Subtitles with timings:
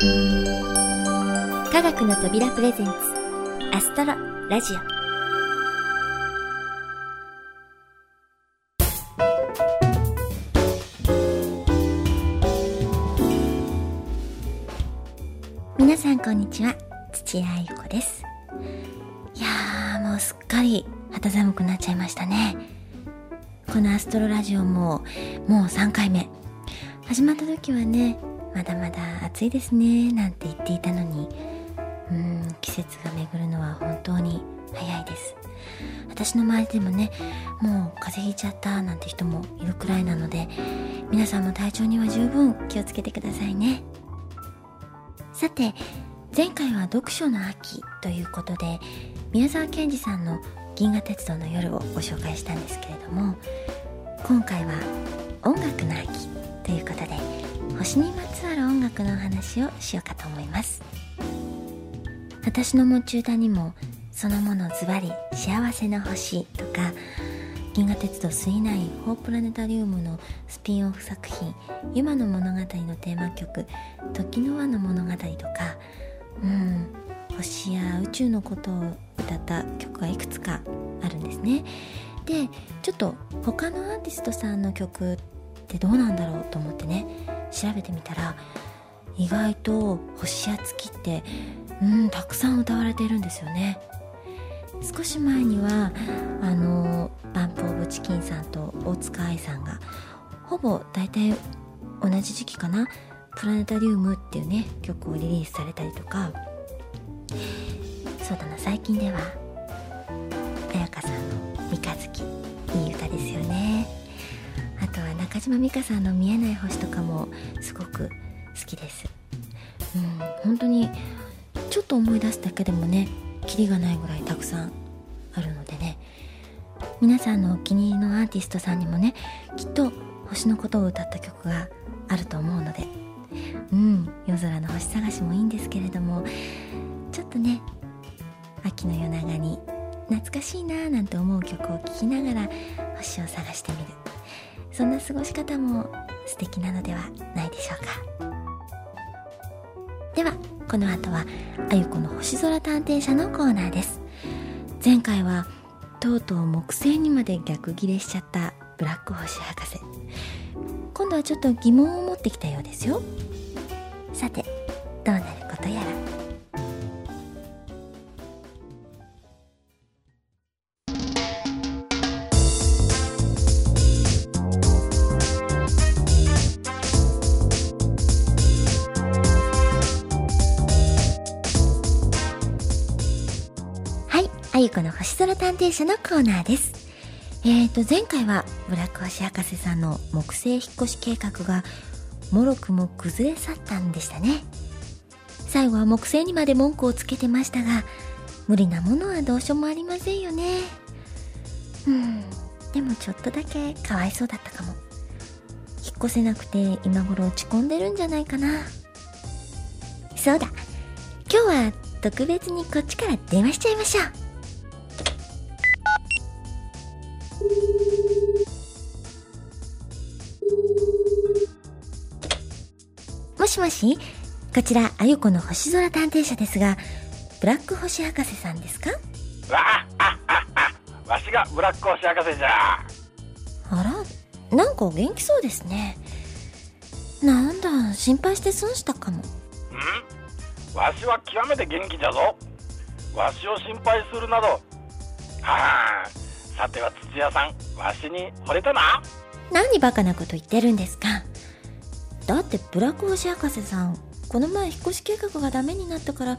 [0.00, 2.92] 科学の扉プレゼンツ
[3.72, 4.14] アストロ
[4.48, 4.76] ラジオ。
[15.76, 16.76] 皆さんこんにちは
[17.12, 18.22] 土屋愛子です。
[19.34, 22.56] いやーもうすっかり肌寒くなっちゃいましたね。
[23.66, 25.04] このアストロラジオも
[25.48, 26.28] もう3回目。
[27.04, 28.16] 始まった時はね
[28.54, 31.28] まだまだ暑いですねなんて言っていたのに。
[32.10, 34.42] うん季節が巡るのは本当に
[34.74, 35.36] 早いです。
[36.08, 37.10] 私の周りでもね
[37.60, 40.48] もう風邪ひいちゃったなんて人もいるくらいなので
[41.10, 43.82] 皆さんも体調には十分気をつけてくださいね。
[45.32, 45.74] さて
[46.36, 48.80] 前回は読書の秋ということで
[49.32, 50.40] 宮沢賢治さんの
[50.74, 53.36] 銀河鉄道の夜をご紹介したんですけれども
[54.24, 54.72] 今回は
[55.44, 56.28] 音楽の秋
[56.64, 57.16] ということで
[57.78, 58.47] 星にまつわ
[59.04, 60.82] の話をしようかと思います。
[62.44, 63.74] 私の持ち歌にも
[64.10, 66.92] そのものズバリ幸せな星とか
[67.74, 71.54] 銀河鉄道9ホープラネタリウムのスピンオフ作品
[71.94, 73.66] 「ユマの物語」のテーマ曲
[74.14, 75.76] 「時の輪の物語」とか
[76.42, 76.86] うん
[77.36, 80.60] 星や宇宙のことを歌った曲がいくつか
[81.02, 81.62] あるんですね。
[82.24, 82.48] で
[82.82, 83.14] ちょっと
[83.44, 85.16] 他のアーティストさんの曲っ
[85.68, 87.06] てどうなんだろうと思ってね
[87.52, 88.34] 調べてみたら
[89.18, 91.22] 意外と星や月って
[91.82, 93.78] うんたくさん歌われてるんですよね。
[94.80, 95.92] 少し前には
[96.40, 99.80] あのバンプ・オブ・チキンさんと大塚愛さんが
[100.44, 101.34] ほぼ大体
[102.00, 102.86] 同じ時期かな
[103.36, 106.32] 「プラネタリウム」っていうね曲をリリースされたりとか。
[108.22, 109.18] そうだな最近では
[110.70, 112.22] 彩香さんの「三日月」
[112.76, 113.86] いい歌ですよね。
[114.80, 117.28] あとは中島美嘉さんの「見えない星」とかも
[117.60, 118.10] すごく
[118.58, 119.06] 好きです。
[119.96, 120.90] うん本当に
[121.70, 123.08] ちょっと思い出すだけでもね
[123.46, 124.72] キリがないぐらいたくさん
[125.34, 125.98] あるのでね
[127.00, 129.14] 皆さんのお気に入りのアーティストさんにもね
[129.56, 129.92] きっと
[130.28, 131.68] 星のことを歌った曲が
[132.08, 132.86] あると思うので
[133.72, 136.24] うん夜空の星探しもいいんですけれども
[137.12, 137.62] ちょっとね
[138.64, 139.58] 秋の夜長に
[140.08, 142.48] 懐かしいなーなんて思う曲を聴きながら
[142.96, 143.84] 星を探してみる。
[144.72, 145.90] そんな過ごし方も
[146.24, 147.00] 素敵なのでは
[147.34, 147.74] ないでしょ
[148.20, 148.27] うか。
[150.18, 150.32] では
[150.68, 151.24] この後は
[151.70, 154.00] あゆこの星空探偵社のコーナーです。
[154.84, 155.46] 前回は
[156.00, 159.78] とうとう木星にまで逆ギレしちゃったブラック星博士。
[160.92, 163.00] 今度はちょっと疑問を持ってきたようですよ。
[164.12, 164.44] さて
[165.04, 165.37] どうなる？
[184.58, 186.72] あゆこの星空探偵社のコーナーです。
[187.44, 191.62] えーと、前回はブラック星博士さんの木星引っ越し計画が
[192.32, 194.42] もろくも崩れ去ったんでしたね。
[195.46, 197.84] 最後は木星にまで文句をつけてましたが、
[198.48, 200.62] 無理なものはどうしようもありませんよね。
[201.86, 202.24] うん、
[202.72, 204.74] でもちょっとだけかわいそうだったかも。
[205.84, 208.62] 引っ越せなくて今頃落ち込んでるんじゃないかな。
[210.16, 210.48] そうだ、
[211.32, 214.27] 今日は特別にこっちから電話しちゃいましょう。
[223.58, 223.98] しもし？
[224.54, 226.76] こちら、あゆこの星空探偵社ですが、
[227.40, 228.90] ブラック星博士さんですか？
[229.52, 229.58] わ
[229.98, 232.48] あああわしがブラック星博士じゃ
[233.70, 233.82] あ
[234.50, 235.98] ら、なんかお元気そうですね。
[237.22, 239.18] なんだ、心配して損したかも。
[239.18, 239.22] ん？
[240.74, 242.36] わしは極めて元気じゃぞ。
[243.14, 244.46] わしを心配するなど。
[244.46, 244.60] は
[245.42, 246.08] あ、
[246.56, 249.02] さては土屋さん、わしに惚れたな
[249.50, 251.08] 何バカなこと言ってるんですか？
[252.28, 253.96] だってブラック星博士さん
[254.28, 256.36] この前引っ越し計画がダメになったから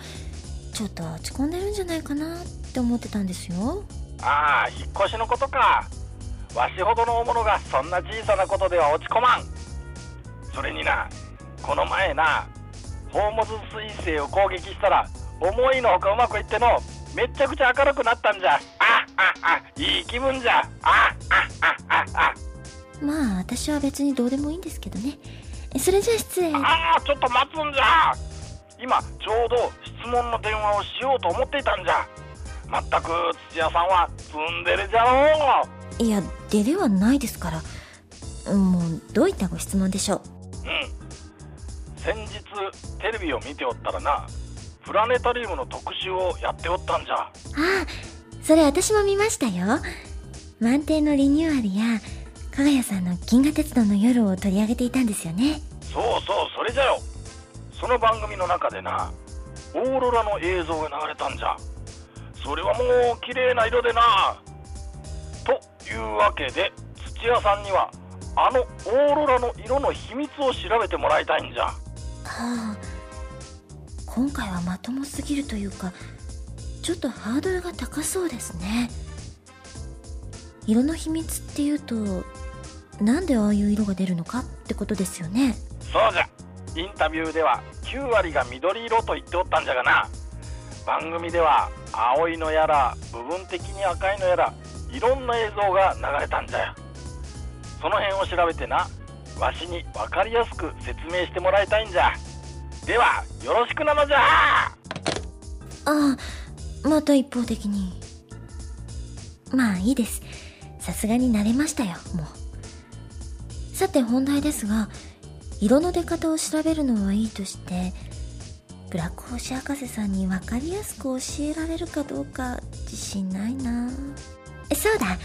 [0.71, 3.83] ちょっと落ち込んでるんじゃないかなって思ってたんですよ。
[4.21, 5.89] ああ引っ越しのことか。
[6.55, 9.43] わしほどの大物がそんな小さなことでは落ち込まん。
[10.53, 11.09] それにな
[11.63, 12.47] この前な
[13.11, 15.09] ホーモズ彗星を攻撃したら
[15.39, 16.79] 思いのほかうまくいっての
[17.15, 18.53] めちゃくちゃ明るくなったんじゃ。
[18.53, 18.59] あ
[19.17, 20.59] ああいい気分じゃ。
[20.83, 21.45] ああ
[21.89, 22.33] ああ
[23.03, 25.17] まあ私は別にどうでもいいんですけどね
[25.77, 26.53] それじゃあ失礼。
[26.55, 28.13] ああちょっと待つんじゃ。
[28.81, 32.07] 今ちょうど質問の電話をしようと思っていたんじゃ。
[32.67, 33.09] まったく
[33.51, 35.67] 土屋さんはツンデレじゃろ
[35.99, 36.03] う。
[36.03, 37.61] いやデレはないですから。
[38.55, 40.21] もうどういったご質問でしょう？
[40.65, 41.97] うん。
[41.97, 42.39] 先日
[42.99, 44.25] テレビを見ておったらな
[44.85, 47.15] プラネタリウムの特集をやっておったんじゃ。
[47.15, 47.31] ああ
[48.43, 49.79] それ私も見ましたよ。
[50.59, 52.01] 満点のリニューアルや
[52.51, 55.61] 加賀谷さんの銀河鉄道の夜を取り上げていたんですよね。
[55.81, 56.99] そうそうそれじゃよ。
[57.71, 59.11] その番組の中でな
[59.73, 61.55] オーロラの映像が流れたんじゃ。
[62.43, 62.83] それはも
[63.17, 64.41] う綺麗な色でな。
[65.45, 65.59] と
[65.89, 66.71] いうわけで
[67.17, 67.89] 土屋さんには
[68.35, 71.65] あのオーロラの色の秘密を調べてもらいたいんじゃ。
[71.65, 71.75] は
[72.25, 72.77] あ
[74.05, 75.93] 今回はまともすぎるというか
[76.81, 78.89] ちょっとハードルが高そうですね。
[80.65, 81.95] 色の秘密っていうと
[83.01, 85.55] なんでああいう色が出るのかってことですよね。
[85.81, 86.29] そうじゃ。
[86.75, 90.09] インタビューでは9割が緑色と言っておったんじゃがな。
[90.85, 94.53] 番組では青いのやら部分的に赤いのやら
[94.91, 96.75] いろんな映像が流れたんじゃよ。
[97.81, 98.87] その辺を調べてな
[99.39, 102.13] わしに分かりやすく説明してもらいたいんじゃ。
[102.85, 104.17] ではよろしくなのじゃ。
[104.17, 104.75] あ
[105.85, 106.17] あ
[106.87, 107.99] また一方的に。
[109.51, 110.21] まあいいです。
[110.79, 112.38] さすがに慣れましたよもう
[113.79, 114.89] さて本題ですが
[115.61, 117.93] 色の出方を調べるのはいいとして
[118.89, 123.89] ブラック星博士さんに分かりやすく教えられるかどうか自信ないな。
[124.75, 125.17] そうだ。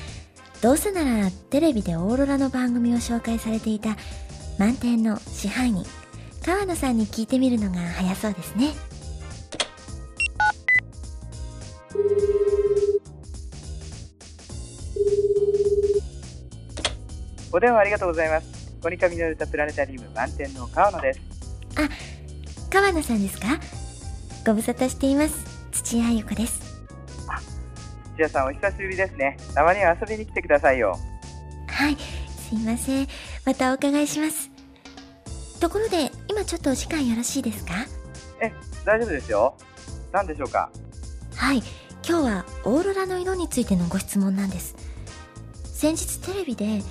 [0.63, 3.97] どうせならテレビでオーロラの番組を紹介されていた
[4.57, 5.85] 満点の支配人
[6.47, 8.71] 川野さんに聞いてみるのが早そうですね。
[17.55, 18.75] お電話ありがとうございます。
[18.83, 21.21] コニカミノルタプラネタリウム満点の川野です。
[21.77, 21.89] あ
[22.69, 23.47] 川野さんですか？
[24.45, 25.37] ご無沙汰しています
[25.71, 26.61] 土屋ゆ子です
[28.17, 29.37] 土屋さんお久しぶりですね。
[29.55, 30.99] たまには遊びに来てくださいよ。
[31.69, 33.07] はいすいません
[33.47, 34.51] またお伺いします
[35.61, 37.75] ところで今ちょっとお時間よろしいですか？
[38.41, 38.53] え、
[38.85, 39.57] 大丈夫ですよ。
[40.11, 40.71] 何でしょうか？
[41.37, 41.59] はい
[42.05, 44.75] 今日はオーロラの色についてのご質問なんです
[45.65, 46.83] 先日テレビで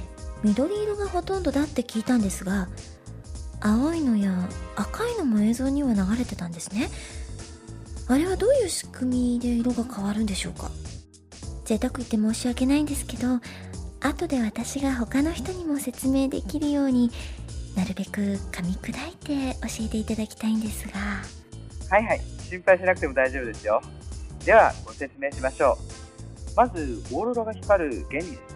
[0.43, 2.67] 緑色がほとんどだって聞いたんですが
[3.61, 4.31] 青いのや
[4.75, 6.89] 赤いのも映像には流れてたんですね
[8.07, 10.69] あれはどういう仕組みで色が変わるんでしょうか？
[11.65, 13.39] 贅沢言って申し訳ないんですけど
[14.01, 17.09] 後で私が他の人にも説明できるように
[17.75, 20.99] なるべく噛み砕いて教えていただきたいんですが
[21.89, 22.21] はいはい。
[22.49, 23.81] 心配しなくても大丈夫ですよ。
[24.45, 25.77] では、ご説明しましょ
[26.51, 26.55] う。
[26.55, 28.52] まず、オーロラが光る原理です。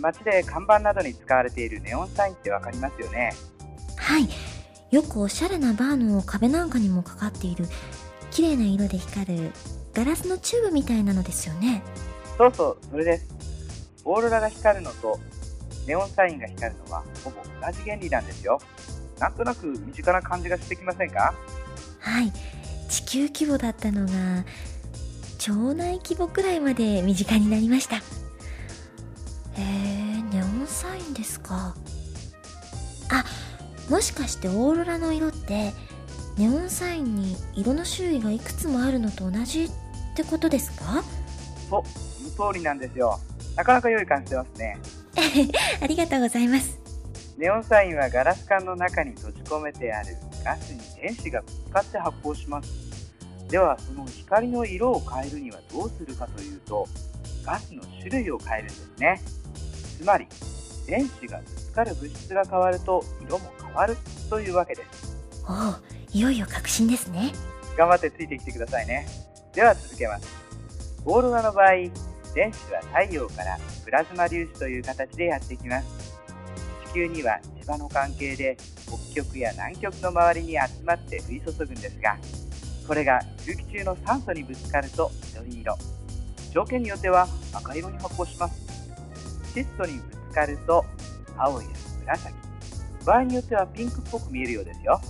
[0.00, 3.32] 街で看板などに使われているネオンサインってわかりますよね？
[3.96, 4.28] はい
[4.90, 7.66] よくおしゃれなバーの壁なんかにもかかっている
[8.30, 9.52] 綺麗な色で光る
[9.94, 11.82] ガラスのチューブみたいなのですよね
[12.36, 13.26] そうそう、それです。
[14.04, 15.20] オーロラが光るのと、
[15.86, 18.60] ネオンサインが光るのは、ほぼ同じ原理なんですよ。
[19.18, 21.34] なんとなく身近な感じがしてきませんか？
[22.00, 22.32] はい
[22.88, 24.44] 地球規模だったのが
[25.38, 27.96] 町内規模くらいまで身近になりました
[29.56, 31.74] へえネオンサインですか
[33.10, 33.24] あ
[33.90, 35.72] もしかしてオーロラの色って
[36.38, 39.70] ネオンサインに色の種類がいくつもあるのと同じっ
[40.16, 41.02] てことですか？
[41.68, 41.82] そう、
[42.36, 43.18] その通りなんですよ。
[43.56, 44.78] なかなか良い感じしてますね。
[45.82, 46.80] ありがとうございます
[47.36, 52.70] ネオンサインはガラス管の中に閉じ込めてあるガスに電子がぶつかって発光します。
[53.48, 56.88] では、その光の色を変えるにはどうするかというと、
[57.44, 59.20] ガスの種類を変えるんですね。
[60.02, 60.26] つまり、
[60.84, 63.96] 電子がぶつかる物質が変わると色も変わる
[64.28, 65.16] というわけです。
[65.48, 65.74] おお
[66.12, 67.32] いよいよ確信ですね
[67.78, 69.06] 頑張ってついてきてくださいね。
[69.54, 70.26] では続けます。
[71.04, 71.70] オーロラの場合、
[72.34, 76.18] 電子は太陽からプラズマ粒子という形でやってきます。
[76.88, 78.56] 地球には磁場の関係で
[79.14, 82.18] 北極や南極の周りに集まって降り注ぐんですが、
[82.88, 85.78] これが空気中の酸素にぶつかると緑色。
[86.52, 88.61] 条件によっては赤色に発光します。
[89.54, 90.84] 窒素にぶつかると
[91.36, 91.68] 青や
[92.04, 92.34] 紫。
[93.04, 95.00] 場合によってはピンクっぽく見えるようですよ。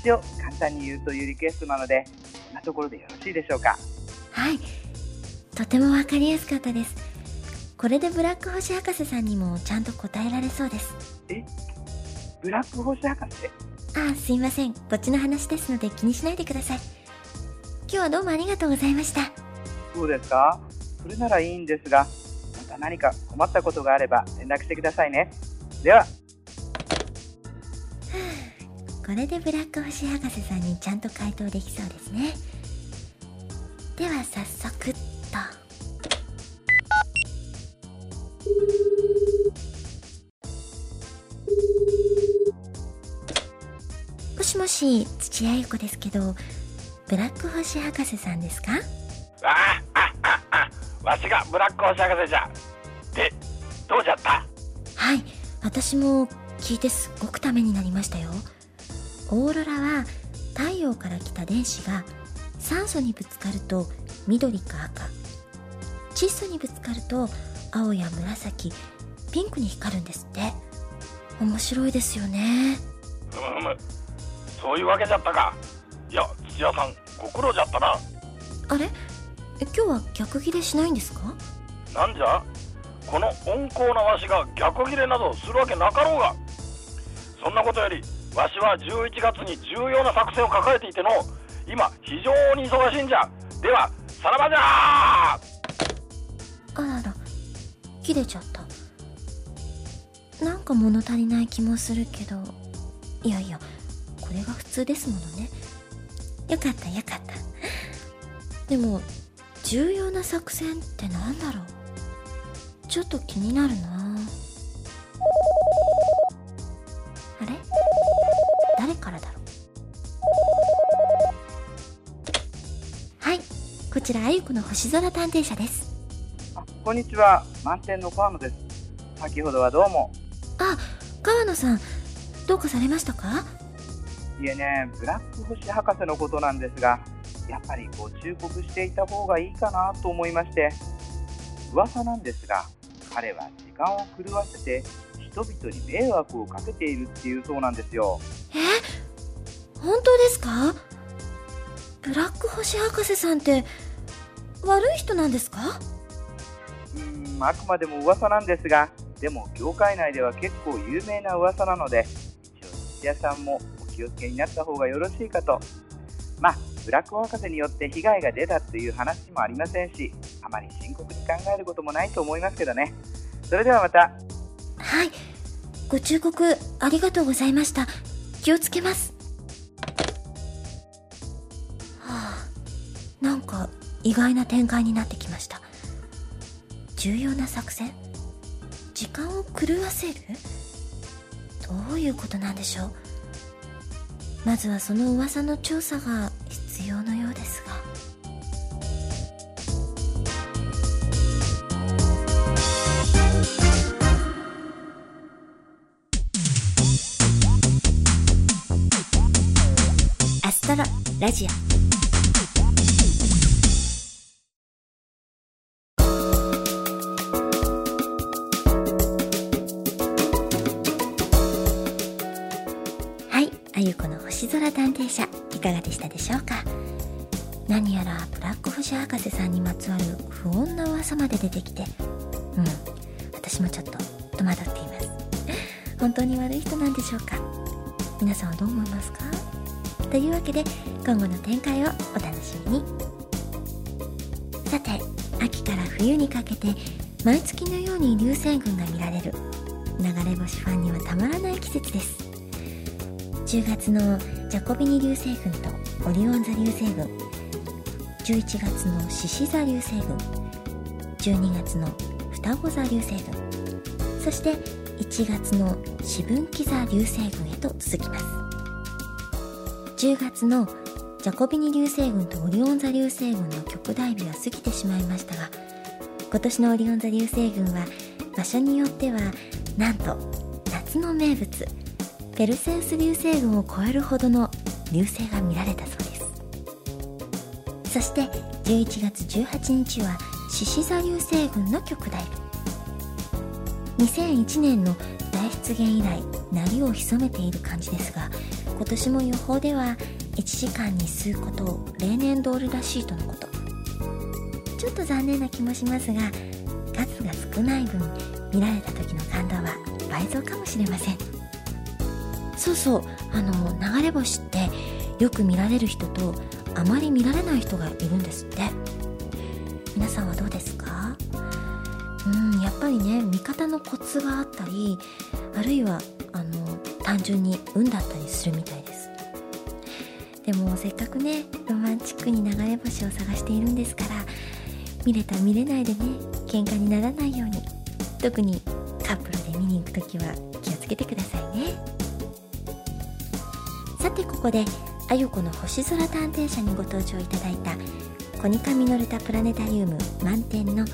[0.00, 2.06] 一応簡単に言うというリクエストなので、
[2.46, 3.78] こんなところでよろしいでしょうか。
[4.32, 4.58] はい。
[5.54, 6.94] とてもわかりやすかったです。
[7.76, 10.94] これでブラック星博士さんにもちゃんと答えられそうです。
[12.42, 13.46] ブラック星博士？
[13.98, 14.72] ああすいません。
[14.72, 16.78] こっちの話ですので気にしないでください。
[17.82, 19.30] 今日はどうもありがとうございました。
[19.94, 20.60] そうですか？
[21.02, 22.06] それならいいんですが、
[22.78, 25.30] 何か困ったことがあれば連絡してくださいね。
[25.82, 26.06] では、
[29.06, 32.34] これでブラック星博士さんにちゃんと回答できそうですね。
[33.96, 34.98] では早速っと。
[44.68, 46.34] し土屋ゆ子ですけど
[47.08, 48.72] ブラック星博士さんですか？
[49.42, 50.70] ああああ
[51.02, 52.50] わしがブラック星博士じゃ
[55.68, 56.28] 私も
[56.60, 58.30] 聞いてすっごくためになりましたよ。
[59.30, 60.04] オーロラは
[60.56, 62.06] 太陽から来た電子が
[62.58, 63.86] 酸素にぶつかると
[64.26, 65.04] 緑か赤
[66.14, 67.28] 窒素にぶつかると
[67.70, 68.72] 青や紫
[69.30, 70.40] ピンクに光るんですって。
[71.38, 72.78] 面白いですよね。
[73.30, 73.76] ふむふむ
[74.62, 75.54] そういうわけじゃったか。
[76.10, 77.94] いや土屋さんご苦労じゃったな。
[78.68, 78.86] あれ？
[79.60, 81.34] え今日は逆ギレしないんですか？
[81.94, 82.42] なんじゃ？
[83.10, 86.34] この温厚なわしが逆ギレなどするわけなかろうが
[87.42, 88.02] そんなことより
[88.34, 91.10] わしは11月に重要な作戦を抱えていての
[91.66, 93.28] 今非常に忙しいんじゃ。
[93.62, 94.58] ではさらばじゃ
[95.34, 95.38] あ
[96.76, 97.14] らら
[98.02, 98.62] 切れちゃった。
[100.44, 102.36] なんか物足りない気もするけど
[103.24, 103.58] いやいや
[104.20, 105.48] これが普通ですものね。
[106.48, 107.34] よかったよかった。
[108.68, 109.00] でも
[109.64, 111.64] 重要な作戦ってなんだろう？
[112.88, 114.16] ちょっと気になるな。
[117.38, 117.52] あれ？
[118.78, 119.42] 誰からだろう？
[123.20, 123.40] はい。
[123.92, 125.94] こちらあゆこの星空探偵社です。
[126.54, 127.44] あこんにちは。
[127.62, 128.54] 満点の川野です。
[129.16, 130.10] 先ほどはどうも。
[130.58, 130.78] あ
[131.22, 131.80] 川野さん
[132.46, 133.44] どうかされましたか？
[134.40, 137.00] いえねブラック星博士のことなんですが
[137.50, 140.72] やっぱりご忠告していた方がいいかなと思いまして。
[141.70, 142.64] 噂なんですが
[143.12, 144.82] 彼は時間を狂わせて
[145.30, 148.20] 人々に迷惑をかけているっていうそうなんですよ。
[148.54, 148.58] え？
[149.80, 150.74] 本当ですか？
[152.02, 153.64] ブラック星博士さんって
[154.64, 155.78] 悪い人なんですか？
[156.96, 162.06] うーんあくまでも噂なんですがでも業界内では結構有名な噂なので
[162.56, 162.68] 一応
[163.00, 165.60] 土屋さんもお気をつけになった方がよろしいかと。
[166.40, 172.94] まあブラック博士によって被害が出たっていう話もありませんしあまり深刻に考えることもないと思いますけどね。
[173.44, 174.12] それではまた。
[174.78, 175.10] はい。
[175.88, 177.86] ご忠告ありがとうございました。
[178.42, 179.14] 気をつけます。
[182.00, 182.46] はあ。
[183.20, 183.68] なんか
[184.02, 185.60] 意外な展開になってきました。
[186.96, 187.92] 重要な作戦？
[188.94, 190.14] 時間を狂わせる？
[191.88, 192.92] どういうことなんでしょう？
[194.44, 196.30] まずはその噂の調査が
[196.78, 197.72] 必要のようですが。
[210.46, 210.84] アストロ
[211.20, 211.48] ラジオ。
[223.28, 226.62] はい、あゆこの星空探偵社いかがでしたでしょうか？
[227.68, 231.84] 何やらブラック星博士さんにまつわる不穏な噂まで出てきて
[232.56, 232.64] うん
[233.34, 233.92] 私もちょっと
[234.36, 235.10] 戸惑っています。
[235.98, 237.36] 本当に悪い人なんでしょうか？
[238.20, 239.18] 皆さんはどう思いますか？
[240.10, 240.64] というわけで
[241.04, 242.84] 今後の展開をお楽しみに。
[244.66, 244.90] さて
[245.42, 246.68] 秋から冬にかけて
[247.24, 249.32] 毎月のように流星群が見られる。
[249.98, 252.28] 流れ星ファンにはたまらない季節です。
[253.46, 255.70] 10月のジャコビニ流星群と
[256.08, 257.27] オリオン座流星群。
[258.28, 260.16] 11月の獅子座流星群
[261.16, 261.88] 12月の
[262.30, 264.52] 双子座流星群そして
[264.98, 268.24] 1月の四分岐座流星群へと続きます。
[269.96, 270.68] 10月の
[271.22, 275.48] ジャコビニ流星群とオリオン座流星群の極大日は過ぎてしまいましたが
[276.30, 277.86] 今年のオリオン座流星群は
[278.36, 279.20] 場所によっては
[279.78, 280.18] なんと
[280.70, 281.66] 夏の名物
[282.36, 284.50] ペルセウス流星群を超えるほどの
[284.92, 286.07] 流星が見られたそうです。
[287.88, 288.22] そして
[288.64, 290.18] 11月18日は
[290.50, 292.22] 獅子座流星群の極大。
[293.98, 294.94] 2001年の
[295.32, 298.30] 大出現以来鳴りを潜めている感じですが
[298.76, 299.96] 今年も予報では
[300.36, 303.48] 1時間に数個と例年通りらしいとのこと。
[304.78, 306.20] ちょっと残念な気もしますが
[306.94, 308.00] 数が少ない分
[308.52, 309.62] 見られた時の感動は
[310.08, 311.16] 倍増かもしれません。
[312.56, 313.02] そうそう
[313.32, 313.52] あの
[313.96, 314.68] 流れ星って
[315.18, 316.34] よく見られる人と
[316.78, 318.62] あまり見られない人がいるんですって。
[319.96, 321.16] 皆さんはどうですか？
[322.26, 324.96] うんやっぱりね見方のコツがあったり
[325.58, 326.00] あるいは
[326.32, 329.10] あの単純に運だったりするみたいです。
[330.46, 334.10] でもせっかくねロマンチックに流れ星を探しているんですから
[335.04, 335.98] 見れた見れないでね
[336.46, 337.60] 喧嘩にならないように
[338.20, 338.62] 特に
[339.04, 340.32] カップルで見に行く時は
[340.62, 341.74] 気をつけてくださいね。
[344.00, 344.64] ささてここで
[345.10, 347.70] あゆこの星空探偵社にご登場いただいた
[348.42, 350.84] コニカミノルタプラネタリウム満点の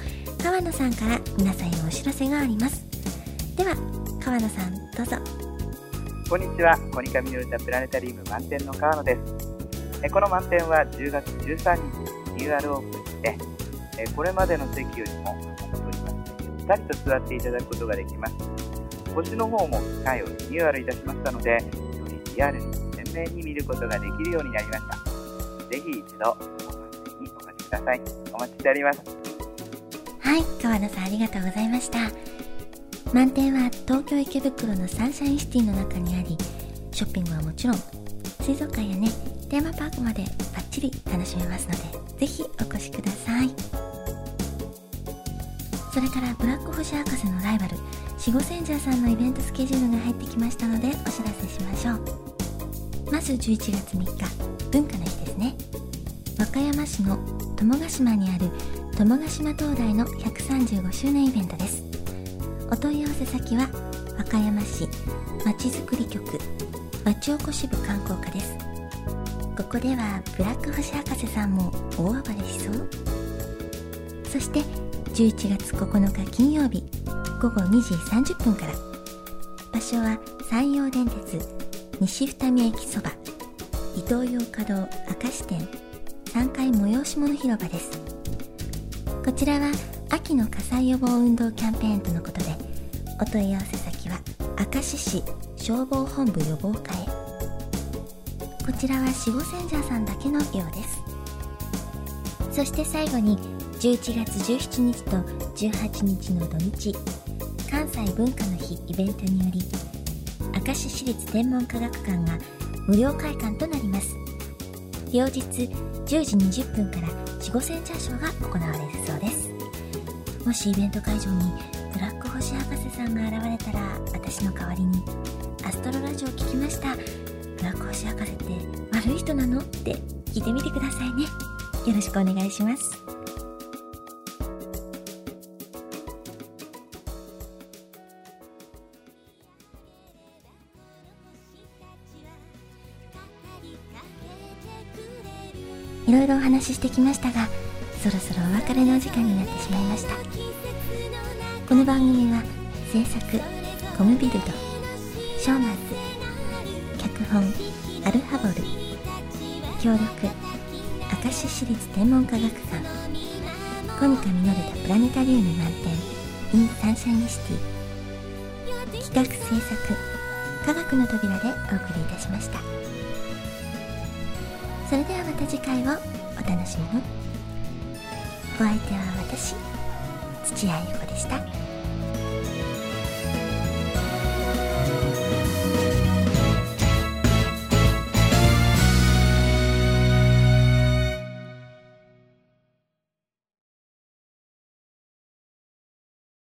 [0.41, 2.87] 川野さんから皆さんへお知らせがあります。
[3.57, 3.75] では
[4.25, 5.17] 川野さんどうぞ。
[6.31, 6.79] こんにちは。
[6.93, 9.35] コニカミノルタプラネタリウム満点の川野です。
[10.05, 13.39] えこの満点は10月13日にリニューアルオープンして
[13.99, 18.35] えこれまでの席よりも元取りましてゆったりと座っていただくことができます。
[19.13, 21.59] 星の方も機械をリニューアルいたしましたのでよ
[22.07, 24.97] りリアルに明に見ることができるようになりました。
[25.71, 26.49] ぜひ一度お待
[27.09, 28.01] ちにお越しください。
[28.33, 29.01] お待ちしております。
[30.21, 31.99] はい川野さんありがとうございました。
[33.13, 36.37] 満点は東京池袋のサンシャインシティの中にあり
[36.91, 37.77] ショッピングはもちろん
[38.41, 39.09] 水族館やね
[39.49, 43.51] テーマパークまでバッチリ楽しめますのでぜひお越しください。
[45.93, 47.77] それからブラック星博士のライバル
[48.19, 52.24] シゴセンジャーさんのイベントスケジュールが入ってきましたのでお知らせしましょう。
[53.15, 55.55] まず11月3日文化の日ですね。
[56.37, 57.17] 和歌山市の
[57.55, 58.51] 友ヶ島にある
[58.99, 61.85] 友ヶ島灯台の135周年イベントです。
[62.73, 63.69] お問い合わせ先は
[64.19, 64.89] 和歌山市
[65.47, 66.41] まちづくり局
[67.05, 68.59] 町おこし部観光課です。
[69.57, 72.89] ここではブラック星博士さんも大暴れしそう。
[74.25, 74.59] そして
[75.15, 76.83] 11月9日金曜日
[77.41, 77.95] 午後2時
[78.35, 78.73] 30分から。
[79.73, 80.19] 場所は
[80.51, 81.64] 山陽電鉄
[82.01, 83.11] 西二見駅そば
[83.97, 84.89] 伊東洋華堂明
[85.29, 85.61] 石店
[86.27, 88.01] 3階催し物広場です。
[89.25, 89.71] こちらは
[90.11, 92.47] 秋の火災予防運動キャンペーンとのことで
[93.21, 94.19] お問い合わせ先は
[94.73, 95.23] 明石市
[95.57, 97.07] 消防本部予防課へ。
[98.67, 101.03] こちらは守護センジャーさんだけのようです。
[102.51, 103.39] そして最後に
[103.81, 105.11] 11月17日と
[105.57, 106.93] 18日の土日
[107.71, 109.63] 関西文化の日イベントにより
[110.67, 112.39] 明石市立天文科学館が
[112.87, 114.17] 無料開館となります。
[115.13, 117.09] 両日10時20分から
[117.39, 119.51] 守護センジャーショーが行われるそうです。
[120.45, 121.53] もしイベント会場に
[121.93, 123.81] ブラック星博士さんが現れたら
[124.13, 125.03] 私の代わりに
[125.65, 126.95] アストロラジオ聞きました。
[126.95, 127.03] ブ
[127.63, 128.45] ラック星博士って
[128.93, 129.61] 悪い人なの？
[129.61, 129.95] って
[130.27, 131.25] 聞いてみてくださいね。
[131.87, 133.03] よろしくお願いします。
[146.45, 147.49] 話ししてきましたが
[148.03, 150.15] そろそろお別れのお時間になってしまいました。
[151.67, 152.43] この番組は
[152.93, 153.41] 制作
[153.97, 154.41] コムビルド
[155.39, 157.43] ショーマンズ脚本
[158.07, 158.55] アルハボル
[159.81, 160.05] 協力
[161.25, 162.61] 明石市立天文科学館。
[163.99, 165.73] コニカミノルタプラネタリウム満
[166.53, 169.03] 点 in サンシャインシティ。
[169.03, 169.97] 企画制作
[170.67, 172.61] 科学の扉でお送りいたしました。
[174.91, 176.24] それではまた次回を。
[176.37, 177.03] お楽しみに
[178.55, 179.55] お相手は私
[180.45, 181.74] 土屋ゆ子でした。